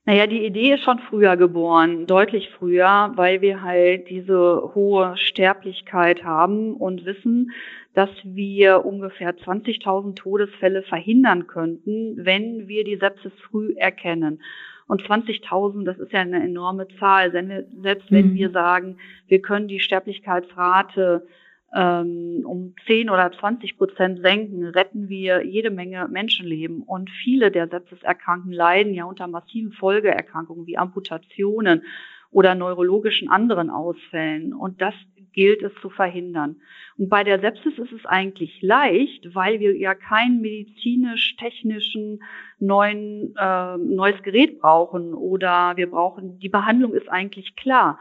Naja, 0.06 0.26
die 0.26 0.44
Idee 0.44 0.74
ist 0.74 0.84
schon 0.84 0.98
früher 0.98 1.36
geboren, 1.38 2.06
deutlich 2.06 2.50
früher, 2.58 3.12
weil 3.14 3.40
wir 3.40 3.62
halt 3.62 4.10
diese 4.10 4.74
hohe 4.74 5.16
Sterblichkeit 5.16 6.22
haben 6.24 6.74
und 6.74 7.06
wissen, 7.06 7.52
dass 7.94 8.10
wir 8.22 8.84
ungefähr 8.84 9.34
20.000 9.34 10.14
Todesfälle 10.14 10.82
verhindern 10.82 11.46
könnten, 11.46 12.16
wenn 12.18 12.68
wir 12.68 12.84
die 12.84 12.96
Sepsis 12.96 13.32
früh 13.48 13.74
erkennen. 13.78 14.42
Und 14.86 15.02
20.000, 15.02 15.84
das 15.84 15.98
ist 15.98 16.12
ja 16.12 16.20
eine 16.20 16.44
enorme 16.44 16.86
Zahl. 16.98 17.32
Selbst 17.32 18.12
wenn 18.12 18.32
mhm. 18.32 18.34
wir 18.34 18.50
sagen, 18.50 18.98
wir 19.28 19.40
können 19.40 19.68
die 19.68 19.80
Sterblichkeitsrate 19.80 21.26
um 21.74 22.74
10 22.86 23.10
oder 23.10 23.32
20 23.32 23.76
Prozent 23.76 24.20
senken, 24.20 24.64
retten 24.64 25.08
wir 25.08 25.44
jede 25.44 25.70
Menge 25.70 26.06
Menschenleben. 26.08 26.82
Und 26.82 27.10
viele 27.10 27.50
der 27.50 27.68
Sepsiserkrankten 27.68 28.52
leiden 28.52 28.94
ja 28.94 29.04
unter 29.04 29.26
massiven 29.26 29.72
Folgeerkrankungen 29.72 30.66
wie 30.66 30.78
Amputationen 30.78 31.82
oder 32.30 32.54
neurologischen 32.54 33.28
anderen 33.28 33.70
Ausfällen. 33.70 34.54
Und 34.54 34.80
das 34.80 34.94
gilt 35.32 35.62
es 35.62 35.72
zu 35.82 35.90
verhindern. 35.90 36.56
Und 36.96 37.08
bei 37.08 37.24
der 37.24 37.40
Sepsis 37.40 37.76
ist 37.76 37.92
es 37.92 38.06
eigentlich 38.06 38.62
leicht, 38.62 39.34
weil 39.34 39.58
wir 39.58 39.76
ja 39.76 39.94
keinen 39.94 40.40
medizinisch-technischen 40.40 42.22
neuen, 42.60 43.34
äh, 43.36 43.76
neues 43.78 44.22
Gerät 44.22 44.60
brauchen 44.60 45.12
oder 45.12 45.76
wir 45.76 45.90
brauchen, 45.90 46.38
die 46.38 46.48
Behandlung 46.48 46.94
ist 46.94 47.08
eigentlich 47.08 47.56
klar. 47.56 47.98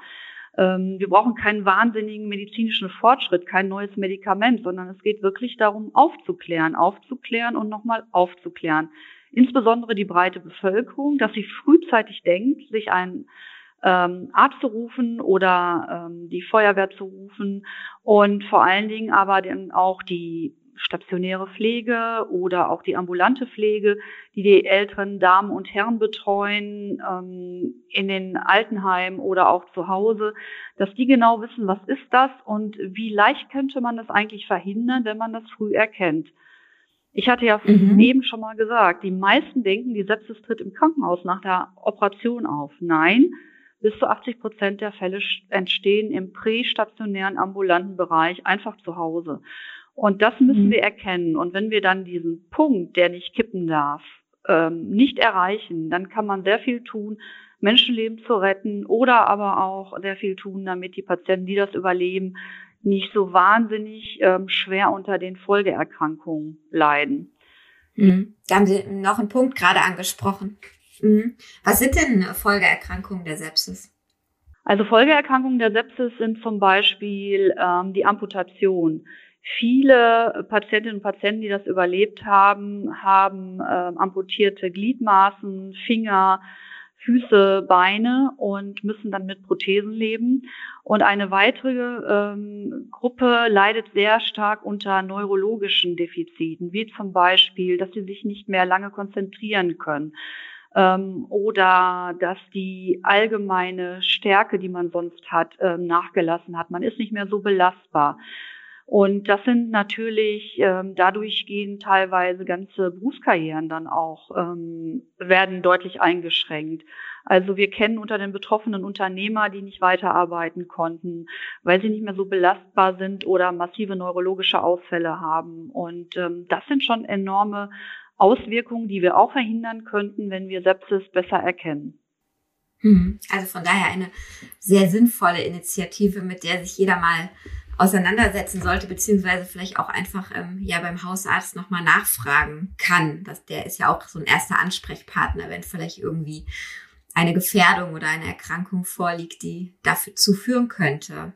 Ähm, 0.58 0.98
wir 1.00 1.10
brauchen 1.10 1.36
keinen 1.36 1.66
wahnsinnigen 1.66 2.28
medizinischen 2.28 2.90
Fortschritt, 2.90 3.48
kein 3.48 3.68
neues 3.68 3.96
Medikament, 3.98 4.64
sondern 4.64 4.90
es 4.90 5.02
geht 5.02 5.24
wirklich 5.24 5.58
darum, 5.58 5.94
aufzuklären, 5.94 6.76
aufzuklären 6.76 7.56
und 7.56 7.70
nochmal 7.70 8.04
aufzuklären. 8.12 8.90
Insbesondere 9.32 9.96
die 9.96 10.06
breite 10.06 10.40
Bevölkerung, 10.40 11.18
dass 11.18 11.34
sie 11.34 11.46
frühzeitig 11.64 12.22
denkt, 12.22 12.70
sich 12.70 12.92
einen 12.92 13.26
ähm, 13.84 14.30
Arzt 14.34 14.60
zu 14.62 14.68
rufen 14.68 15.20
oder 15.20 16.08
ähm, 16.08 16.30
die 16.30 16.44
Feuerwehr 16.44 16.90
zu 16.92 17.06
rufen 17.06 17.66
und 18.04 18.44
vor 18.46 18.64
allen 18.64 18.90
Dingen 18.90 19.12
aber 19.12 19.42
dann 19.42 19.72
auch 19.72 20.04
die 20.04 20.56
stationäre 20.76 21.48
Pflege 21.48 22.28
oder 22.30 22.70
auch 22.70 22.84
die 22.84 22.96
ambulante 22.96 23.48
Pflege, 23.48 23.98
die 24.36 24.44
die 24.44 24.66
älteren 24.66 25.20
Damen 25.20 25.52
und 25.52 25.74
Herren 25.74 26.00
betreuen 26.00 27.02
ähm, 27.10 27.84
in 27.90 28.08
den 28.08 28.38
Altenheimen 28.38 29.20
oder 29.20 29.50
auch 29.50 29.66
zu 29.74 29.88
Hause, 29.88 30.34
dass 30.78 30.94
die 30.96 31.06
genau 31.06 31.42
wissen, 31.42 31.68
was 31.68 31.80
ist 31.88 32.06
das 32.12 32.32
und 32.46 32.78
wie 32.80 33.14
leicht 33.14 33.50
könnte 33.52 33.82
man 33.82 33.98
das 33.98 34.10
eigentlich 34.10 34.48
verhindern, 34.48 35.06
wenn 35.06 35.18
man 35.18 35.34
das 35.34 35.44
früh 35.58 35.74
erkennt. 35.74 36.30
Ich 37.14 37.30
hatte 37.30 37.46
ja 37.46 37.62
mhm. 37.64 38.00
eben 38.00 38.24
schon 38.24 38.40
mal 38.40 38.56
gesagt, 38.56 39.04
die 39.04 39.12
meisten 39.12 39.64
denken, 39.64 39.94
die 39.94 40.04
Sepsis 40.04 40.42
tritt 40.42 40.62
im 40.62 40.74
Krankenhaus 40.74 41.24
nach 41.24 41.42
der 41.42 41.68
Operation 41.76 42.48
auf. 42.48 42.72
Nein, 42.80 43.30
bis 43.82 43.98
zu 44.00 44.08
80 44.08 44.40
Prozent 44.40 44.82
der 44.82 44.94
Fälle 44.94 45.20
entstehen 45.50 46.12
im 46.12 46.34
prästationären 46.34 47.38
ambulanten 47.38 47.98
Bereich 47.98 48.46
einfach 48.48 48.78
zu 48.78 48.96
Hause. 48.96 49.42
Und 49.96 50.22
das 50.22 50.34
müssen 50.40 50.68
mhm. 50.68 50.72
wir 50.72 50.82
erkennen. 50.82 51.36
Und 51.36 51.54
wenn 51.54 51.70
wir 51.70 51.82
dann 51.82 52.06
diesen 52.06 52.48
Punkt, 52.50 52.98
der 52.98 53.10
nicht 53.10 53.36
kippen 53.36 53.68
darf, 53.68 54.02
ähm, 54.48 54.90
nicht 54.90 55.20
erreichen, 55.20 55.90
dann 55.90 56.10
kann 56.10 56.26
man 56.26 56.44
sehr 56.44 56.60
viel 56.60 56.84
tun, 56.84 57.20
Menschenleben 57.60 58.20
zu 58.26 58.34
retten 58.34 58.86
oder 58.86 59.28
aber 59.28 59.64
auch 59.64 59.98
sehr 60.02 60.18
viel 60.18 60.36
tun, 60.36 60.66
damit 60.66 60.98
die 60.98 61.02
Patienten, 61.02 61.46
die 61.46 61.56
das 61.56 61.74
überleben, 61.74 62.36
nicht 62.82 63.14
so 63.14 63.32
wahnsinnig 63.32 64.20
ähm, 64.22 64.50
schwer 64.50 64.92
unter 64.92 65.18
den 65.18 65.38
Folgeerkrankungen 65.38 66.58
leiden. 66.70 67.34
Mhm. 67.96 68.36
Da 68.48 68.56
haben 68.56 68.66
Sie 68.66 68.84
noch 68.90 69.20
einen 69.20 69.30
Punkt 69.30 69.58
gerade 69.58 69.80
angesprochen. 69.80 70.58
Mhm. 71.02 71.36
Was 71.64 71.80
sind 71.80 71.96
denn 71.96 72.24
Folgeerkrankungen 72.24 73.24
der 73.24 73.38
Sepsis? 73.38 73.94
Also 74.66 74.86
Folgeerkrankungen 74.86 75.60
der 75.60 75.72
Sepsis 75.72 76.12
sind 76.18 76.42
zum 76.42 76.60
Beispiel 76.60 77.54
ähm, 77.58 77.94
die 77.94 78.06
Amputation. 78.06 79.06
Viele 79.60 80.46
Patientinnen 80.50 80.98
und 80.98 81.04
Patienten, 81.04 81.42
die 81.42 81.50
das 81.50 81.66
überlebt 81.66 82.24
haben, 82.24 83.04
haben 83.04 83.60
ähm, 83.60 83.98
amputierte 83.98 84.72
Gliedmaßen, 84.72 85.76
Finger, 85.86 86.42
Füße, 87.00 87.66
Beine 87.68 88.32
und 88.38 88.84
müssen 88.86 89.12
dann 89.12 89.26
mit 89.26 89.44
Prothesen 89.44 89.92
leben. 89.92 90.44
Und 90.84 91.02
eine 91.02 91.30
weitere 91.30 92.32
ähm, 92.34 92.88
Gruppe 92.92 93.48
leidet 93.50 93.88
sehr 93.94 94.22
stark 94.22 94.66
unter 94.66 95.02
neurologischen 95.02 95.98
Defiziten, 95.98 96.72
wie 96.72 96.88
zum 96.88 97.12
Beispiel, 97.12 97.78
dass 97.78 97.92
sie 97.92 98.04
sich 98.04 98.24
nicht 98.24 98.48
mehr 98.48 98.66
lange 98.66 98.92
konzentrieren 98.92 99.78
können 99.78 100.14
ähm, 100.76 101.26
oder 101.30 102.16
dass 102.20 102.38
die 102.54 103.00
allgemeine 103.04 104.02
Stärke, 104.02 104.60
die 104.60 104.70
man 104.70 104.90
sonst 104.92 105.30
hat, 105.32 105.56
ähm, 105.60 105.86
nachgelassen 105.88 106.58
hat. 106.58 106.72
Man 106.72 106.84
ist 106.84 106.98
nicht 106.98 107.12
mehr 107.12 107.28
so 107.28 107.40
belastbar. 107.40 108.18
Und 108.86 109.30
das 109.30 109.44
sind 109.46 109.70
natürlich, 109.70 110.58
ähm, 110.60 110.94
dadurch 110.96 111.46
gehen 111.46 111.80
teilweise 111.80 112.44
ganze 112.44 112.92
Berufskarrieren 112.92 113.70
dann 113.70 113.88
auch, 113.88 114.30
ähm, 114.36 115.04
werden 115.18 115.62
deutlich 115.62 116.02
eingeschränkt. 116.02 116.84
Also 117.26 117.56
wir 117.56 117.70
kennen 117.70 117.98
unter 117.98 118.18
den 118.18 118.34
betroffenen 118.34 118.84
Unternehmer, 118.84 119.50
die 119.50 119.62
nicht 119.62 119.80
weiterarbeiten 119.80 120.68
konnten, 120.68 121.28
weil 121.64 121.82
sie 121.82 121.90
nicht 121.90 122.04
mehr 122.04 122.16
so 122.16 122.26
belastbar 122.26 122.98
sind 122.98 123.26
oder 123.26 123.54
massive 123.54 123.96
neurologische 123.96 124.62
Ausfälle 124.62 125.22
haben. 125.22 125.70
Und 125.70 126.18
ähm, 126.18 126.46
das 126.50 126.66
sind 126.68 126.84
schon 126.84 127.06
enorme 127.06 127.70
Auswirkungen, 128.18 128.90
die 128.90 129.02
wir 129.02 129.18
auch 129.18 129.32
verhindern 129.32 129.86
könnten, 129.86 130.30
wenn 130.30 130.50
wir 130.50 130.62
Sepsis 130.62 131.10
besser 131.12 131.38
erkennen. 131.38 132.00
Mhm. 132.82 133.20
Also 133.32 133.48
von 133.48 133.64
daher 133.64 133.92
eine 133.94 134.12
sehr 134.60 134.90
sinnvolle 134.90 135.42
Initiative, 135.42 136.22
mit 136.22 136.44
der 136.44 136.64
sich 136.64 136.78
jeder 136.78 136.98
mal 136.98 137.30
auseinandersetzen 137.78 138.62
sollte, 138.62 138.88
beziehungsweise 138.88 139.46
vielleicht 139.46 139.78
auch 139.78 139.90
einfach 139.90 140.32
ähm, 140.34 140.60
ja 140.62 140.80
beim 140.80 141.04
Hausarzt 141.04 141.56
nochmal 141.56 141.84
nachfragen 141.84 142.76
kann. 142.78 143.24
Das, 143.24 143.46
der 143.46 143.66
ist 143.66 143.80
ja 143.80 143.90
auch 143.90 144.08
so 144.08 144.20
ein 144.20 144.26
erster 144.26 144.60
Ansprechpartner, 144.60 145.50
wenn 145.50 145.64
vielleicht 145.64 145.98
irgendwie 145.98 146.46
eine 147.14 147.34
Gefährdung 147.34 147.94
oder 147.94 148.08
eine 148.08 148.26
Erkrankung 148.26 148.86
vorliegt, 148.86 149.44
die 149.44 149.76
dafür 149.84 150.16
zu 150.16 150.34
führen 150.34 150.68
könnte. 150.68 151.34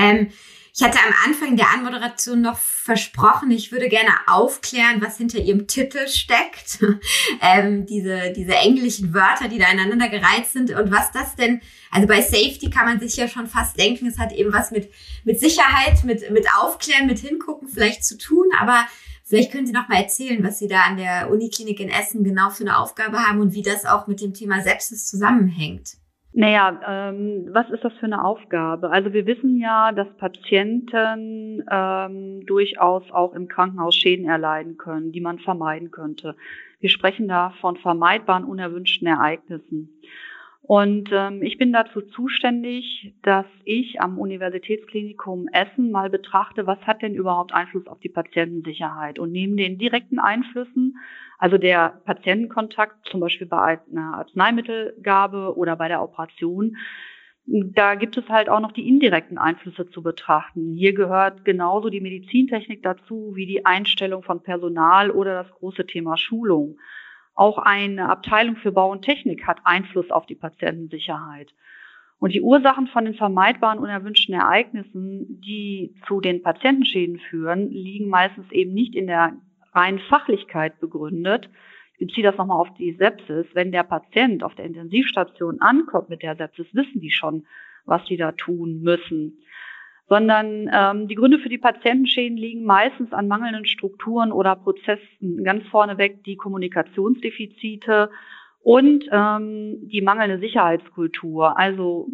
Ähm, 0.00 0.30
ich 0.72 0.82
hatte 0.82 0.98
am 0.98 1.12
Anfang 1.26 1.56
der 1.56 1.70
Anmoderation 1.74 2.40
noch 2.40 2.56
versprochen, 2.56 3.50
ich 3.50 3.72
würde 3.72 3.88
gerne 3.88 4.12
aufklären, 4.28 5.00
was 5.00 5.16
hinter 5.16 5.38
ihrem 5.38 5.66
Titel 5.66 6.06
steckt. 6.06 6.78
ähm, 7.42 7.86
diese, 7.86 8.32
diese 8.32 8.54
englischen 8.54 9.12
Wörter, 9.12 9.48
die 9.48 9.58
da 9.58 9.70
ineinander 9.70 10.08
gereiht 10.08 10.46
sind 10.46 10.70
und 10.70 10.92
was 10.92 11.10
das 11.10 11.34
denn, 11.34 11.60
also 11.90 12.06
bei 12.06 12.22
Safety 12.22 12.70
kann 12.70 12.86
man 12.86 13.00
sich 13.00 13.16
ja 13.16 13.26
schon 13.26 13.48
fast 13.48 13.78
denken, 13.78 14.06
es 14.06 14.18
hat 14.18 14.32
eben 14.32 14.52
was 14.52 14.70
mit, 14.70 14.90
mit 15.24 15.40
Sicherheit, 15.40 16.04
mit, 16.04 16.30
mit 16.30 16.46
Aufklären, 16.60 17.06
mit 17.06 17.18
Hingucken 17.18 17.68
vielleicht 17.68 18.04
zu 18.04 18.16
tun, 18.16 18.46
aber 18.58 18.86
Vielleicht 19.22 19.52
können 19.52 19.64
Sie 19.64 19.72
noch 19.72 19.86
mal 19.86 20.02
erzählen, 20.02 20.42
was 20.42 20.58
Sie 20.58 20.66
da 20.66 20.80
an 20.82 20.96
der 20.96 21.30
Uniklinik 21.30 21.78
in 21.78 21.88
Essen 21.88 22.24
genau 22.24 22.50
für 22.50 22.64
eine 22.64 22.76
Aufgabe 22.76 23.20
haben 23.20 23.38
und 23.38 23.54
wie 23.54 23.62
das 23.62 23.86
auch 23.86 24.08
mit 24.08 24.20
dem 24.20 24.34
Thema 24.34 24.60
Sepsis 24.60 25.06
zusammenhängt. 25.06 25.99
Naja, 26.32 26.80
ähm, 26.86 27.48
was 27.50 27.68
ist 27.70 27.82
das 27.82 27.92
für 27.94 28.06
eine 28.06 28.24
Aufgabe? 28.24 28.90
Also 28.90 29.12
wir 29.12 29.26
wissen 29.26 29.58
ja, 29.58 29.90
dass 29.90 30.06
Patienten 30.16 31.64
ähm, 31.68 32.46
durchaus 32.46 33.02
auch 33.10 33.34
im 33.34 33.48
Krankenhaus 33.48 33.96
Schäden 33.96 34.28
erleiden 34.28 34.76
können, 34.76 35.10
die 35.10 35.20
man 35.20 35.40
vermeiden 35.40 35.90
könnte. 35.90 36.36
Wir 36.78 36.88
sprechen 36.88 37.26
da 37.26 37.50
von 37.60 37.76
vermeidbaren 37.76 38.44
unerwünschten 38.44 39.08
Ereignissen. 39.08 39.90
Und 40.62 41.08
ähm, 41.10 41.42
ich 41.42 41.58
bin 41.58 41.72
dazu 41.72 42.00
zuständig, 42.00 43.12
dass 43.22 43.46
ich 43.64 44.00
am 44.00 44.20
Universitätsklinikum 44.20 45.48
Essen 45.48 45.90
mal 45.90 46.10
betrachte, 46.10 46.64
was 46.64 46.78
hat 46.82 47.02
denn 47.02 47.16
überhaupt 47.16 47.52
Einfluss 47.52 47.88
auf 47.88 47.98
die 47.98 48.08
Patientensicherheit. 48.08 49.18
Und 49.18 49.32
neben 49.32 49.56
den 49.56 49.78
direkten 49.78 50.20
Einflüssen, 50.20 50.96
also 51.40 51.56
der 51.56 52.00
Patientenkontakt, 52.04 53.08
zum 53.08 53.20
Beispiel 53.20 53.46
bei 53.46 53.80
einer 53.90 54.18
Arzneimittelgabe 54.18 55.56
oder 55.56 55.74
bei 55.74 55.88
der 55.88 56.02
Operation, 56.02 56.76
da 57.46 57.94
gibt 57.94 58.18
es 58.18 58.28
halt 58.28 58.50
auch 58.50 58.60
noch 58.60 58.72
die 58.72 58.86
indirekten 58.86 59.38
Einflüsse 59.38 59.88
zu 59.88 60.02
betrachten. 60.02 60.74
Hier 60.74 60.92
gehört 60.92 61.46
genauso 61.46 61.88
die 61.88 62.02
Medizintechnik 62.02 62.82
dazu 62.82 63.32
wie 63.34 63.46
die 63.46 63.64
Einstellung 63.64 64.22
von 64.22 64.42
Personal 64.42 65.10
oder 65.10 65.42
das 65.42 65.50
große 65.52 65.86
Thema 65.86 66.18
Schulung. 66.18 66.76
Auch 67.34 67.56
eine 67.56 68.10
Abteilung 68.10 68.56
für 68.56 68.70
Bau 68.70 68.92
und 68.92 69.02
Technik 69.02 69.46
hat 69.46 69.60
Einfluss 69.64 70.10
auf 70.10 70.26
die 70.26 70.34
Patientensicherheit. 70.34 71.54
Und 72.18 72.34
die 72.34 72.42
Ursachen 72.42 72.86
von 72.88 73.06
den 73.06 73.14
vermeidbaren 73.14 73.78
unerwünschten 73.78 74.34
Ereignissen, 74.34 75.40
die 75.40 75.94
zu 76.06 76.20
den 76.20 76.42
Patientenschäden 76.42 77.18
führen, 77.30 77.70
liegen 77.70 78.10
meistens 78.10 78.52
eben 78.52 78.74
nicht 78.74 78.94
in 78.94 79.06
der 79.06 79.32
reinen 79.72 80.00
Fachlichkeit 80.00 80.80
begründet. 80.80 81.48
Ich 81.98 82.06
beziehe 82.06 82.26
das 82.26 82.36
nochmal 82.36 82.60
auf 82.60 82.72
die 82.74 82.92
Sepsis. 82.92 83.46
Wenn 83.52 83.72
der 83.72 83.82
Patient 83.82 84.42
auf 84.42 84.54
der 84.54 84.64
Intensivstation 84.64 85.60
ankommt 85.60 86.08
mit 86.08 86.22
der 86.22 86.36
Sepsis, 86.36 86.66
wissen 86.72 87.00
die 87.00 87.10
schon, 87.10 87.46
was 87.84 88.06
sie 88.06 88.16
da 88.16 88.32
tun 88.32 88.82
müssen 88.82 89.38
sondern 90.10 90.68
ähm, 90.72 91.06
die 91.06 91.14
Gründe 91.14 91.38
für 91.38 91.48
die 91.48 91.56
Patientenschäden 91.56 92.36
liegen 92.36 92.64
meistens 92.64 93.12
an 93.12 93.28
mangelnden 93.28 93.64
Strukturen 93.64 94.32
oder 94.32 94.56
Prozessen. 94.56 95.44
Ganz 95.44 95.64
vorneweg 95.68 96.24
die 96.24 96.36
Kommunikationsdefizite 96.36 98.10
und 98.62 99.04
ähm, 99.10 99.88
die 99.88 100.02
mangelnde 100.02 100.38
Sicherheitskultur. 100.38 101.58
Also 101.58 102.08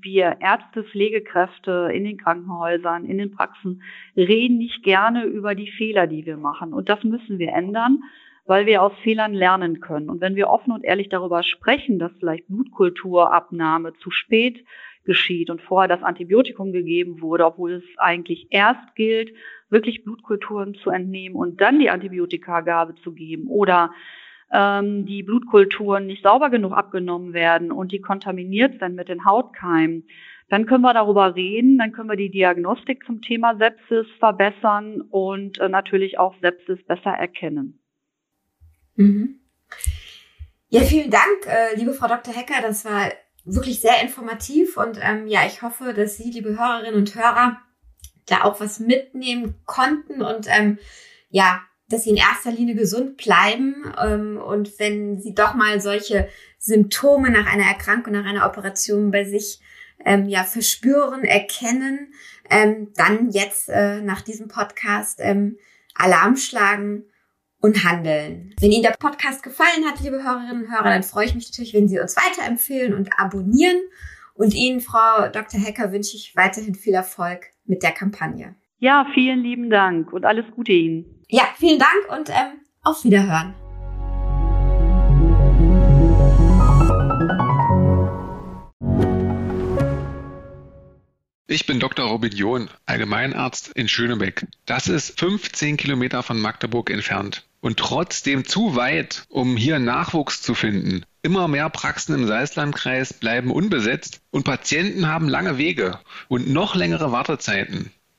wir 0.00 0.36
Ärzte, 0.40 0.84
Pflegekräfte 0.84 1.90
in 1.92 2.04
den 2.04 2.18
Krankenhäusern, 2.18 3.04
in 3.04 3.18
den 3.18 3.32
Praxen 3.32 3.82
reden 4.16 4.58
nicht 4.58 4.84
gerne 4.84 5.24
über 5.24 5.54
die 5.54 5.70
Fehler, 5.70 6.06
die 6.06 6.24
wir 6.24 6.36
machen. 6.36 6.72
Und 6.72 6.88
das 6.88 7.02
müssen 7.02 7.38
wir 7.38 7.52
ändern, 7.52 8.02
weil 8.46 8.66
wir 8.66 8.82
aus 8.82 8.92
Fehlern 9.02 9.34
lernen 9.34 9.80
können. 9.80 10.08
Und 10.08 10.20
wenn 10.20 10.36
wir 10.36 10.48
offen 10.48 10.72
und 10.72 10.84
ehrlich 10.84 11.08
darüber 11.08 11.42
sprechen, 11.42 11.98
dass 11.98 12.12
vielleicht 12.18 12.46
Blutkulturabnahme 12.46 13.94
zu 13.94 14.10
spät 14.12 14.64
geschieht 15.04 15.50
und 15.50 15.60
vorher 15.60 15.88
das 15.88 16.04
Antibiotikum 16.04 16.70
gegeben 16.70 17.20
wurde, 17.20 17.44
obwohl 17.44 17.72
es 17.72 17.84
eigentlich 17.96 18.46
erst 18.50 18.94
gilt, 18.94 19.32
wirklich 19.68 20.04
Blutkulturen 20.04 20.74
zu 20.74 20.90
entnehmen 20.90 21.34
und 21.34 21.60
dann 21.60 21.80
die 21.80 21.90
Antibiotikagabe 21.90 22.94
zu 23.02 23.12
geben 23.12 23.48
oder 23.48 23.90
ähm, 24.52 25.06
die 25.06 25.22
Blutkulturen 25.22 26.06
nicht 26.06 26.22
sauber 26.22 26.50
genug 26.50 26.72
abgenommen 26.72 27.32
werden 27.32 27.72
und 27.72 27.92
die 27.92 28.00
kontaminiert 28.00 28.78
sind 28.78 28.94
mit 28.94 29.08
den 29.08 29.24
Hautkeimen, 29.24 30.06
dann 30.48 30.66
können 30.66 30.82
wir 30.82 30.92
darüber 30.92 31.34
reden, 31.34 31.78
dann 31.78 31.92
können 31.92 32.10
wir 32.10 32.16
die 32.16 32.30
Diagnostik 32.30 33.04
zum 33.06 33.22
Thema 33.22 33.56
Sepsis 33.56 34.06
verbessern 34.18 35.00
und 35.00 35.58
äh, 35.58 35.68
natürlich 35.68 36.18
auch 36.18 36.34
Sepsis 36.42 36.84
besser 36.86 37.10
erkennen. 37.10 37.80
Mhm. 38.96 39.40
Ja, 40.68 40.80
vielen 40.82 41.10
Dank, 41.10 41.46
äh, 41.46 41.74
liebe 41.76 41.94
Frau 41.94 42.06
Dr. 42.06 42.34
Hecker. 42.34 42.60
Das 42.60 42.84
war 42.84 43.10
wirklich 43.44 43.80
sehr 43.80 44.02
informativ 44.02 44.76
und 44.76 44.98
ähm, 45.02 45.26
ja, 45.26 45.40
ich 45.46 45.62
hoffe, 45.62 45.94
dass 45.94 46.18
Sie, 46.18 46.30
liebe 46.30 46.58
Hörerinnen 46.58 46.94
und 46.94 47.14
Hörer, 47.14 47.58
da 48.26 48.44
auch 48.44 48.60
was 48.60 48.78
mitnehmen 48.78 49.54
konnten 49.64 50.22
und 50.22 50.46
ähm, 50.48 50.78
ja, 51.30 51.62
dass 51.92 52.04
sie 52.04 52.10
in 52.10 52.16
erster 52.16 52.50
Linie 52.50 52.74
gesund 52.74 53.16
bleiben 53.16 53.92
ähm, 54.00 54.38
und 54.38 54.78
wenn 54.78 55.20
sie 55.20 55.34
doch 55.34 55.54
mal 55.54 55.80
solche 55.80 56.28
Symptome 56.58 57.30
nach 57.30 57.46
einer 57.52 57.64
Erkrankung, 57.64 58.12
nach 58.12 58.24
einer 58.24 58.46
Operation 58.46 59.10
bei 59.10 59.24
sich 59.24 59.60
ähm, 60.04 60.28
ja 60.28 60.44
verspüren, 60.44 61.24
erkennen, 61.24 62.12
ähm, 62.50 62.92
dann 62.96 63.30
jetzt 63.30 63.68
äh, 63.68 64.00
nach 64.00 64.22
diesem 64.22 64.48
Podcast 64.48 65.18
ähm, 65.20 65.58
Alarm 65.94 66.36
schlagen 66.36 67.04
und 67.60 67.84
handeln. 67.84 68.54
Wenn 68.60 68.72
Ihnen 68.72 68.82
der 68.82 68.96
Podcast 68.98 69.42
gefallen 69.42 69.84
hat, 69.86 70.00
liebe 70.00 70.22
Hörerinnen 70.22 70.64
und 70.64 70.70
Hörer, 70.72 70.90
dann 70.90 71.02
freue 71.02 71.26
ich 71.26 71.34
mich 71.34 71.50
natürlich, 71.50 71.74
wenn 71.74 71.88
Sie 71.88 72.00
uns 72.00 72.16
weiterempfehlen 72.16 72.94
und 72.94 73.10
abonnieren. 73.18 73.80
Und 74.34 74.54
Ihnen, 74.54 74.80
Frau 74.80 75.28
Dr. 75.28 75.60
Hecker, 75.60 75.92
wünsche 75.92 76.16
ich 76.16 76.34
weiterhin 76.34 76.74
viel 76.74 76.94
Erfolg 76.94 77.50
mit 77.64 77.82
der 77.82 77.92
Kampagne. 77.92 78.56
Ja, 78.84 79.06
vielen 79.14 79.44
lieben 79.44 79.70
Dank 79.70 80.12
und 80.12 80.24
alles 80.24 80.44
Gute 80.56 80.72
Ihnen. 80.72 81.04
Ja, 81.28 81.44
vielen 81.56 81.78
Dank 81.78 82.18
und 82.18 82.30
ähm, 82.30 82.58
auf 82.82 83.04
Wiederhören. 83.04 83.54
Ich 91.46 91.64
bin 91.64 91.78
Dr. 91.78 92.06
Robin 92.06 92.32
John, 92.32 92.70
Allgemeinarzt 92.84 93.68
in 93.68 93.86
Schönebeck. 93.86 94.48
Das 94.66 94.88
ist 94.88 95.16
15 95.20 95.76
Kilometer 95.76 96.24
von 96.24 96.40
Magdeburg 96.40 96.90
entfernt 96.90 97.46
und 97.60 97.76
trotzdem 97.76 98.44
zu 98.44 98.74
weit, 98.74 99.26
um 99.28 99.56
hier 99.56 99.78
Nachwuchs 99.78 100.42
zu 100.42 100.54
finden. 100.54 101.04
Immer 101.22 101.46
mehr 101.46 101.70
Praxen 101.70 102.16
im 102.16 102.26
Salzlandkreis 102.26 103.12
bleiben 103.12 103.52
unbesetzt 103.52 104.22
und 104.32 104.42
Patienten 104.42 105.06
haben 105.06 105.28
lange 105.28 105.56
Wege 105.56 106.00
und 106.26 106.50
noch 106.50 106.74
längere 106.74 107.12
Wartezeiten. 107.12 107.92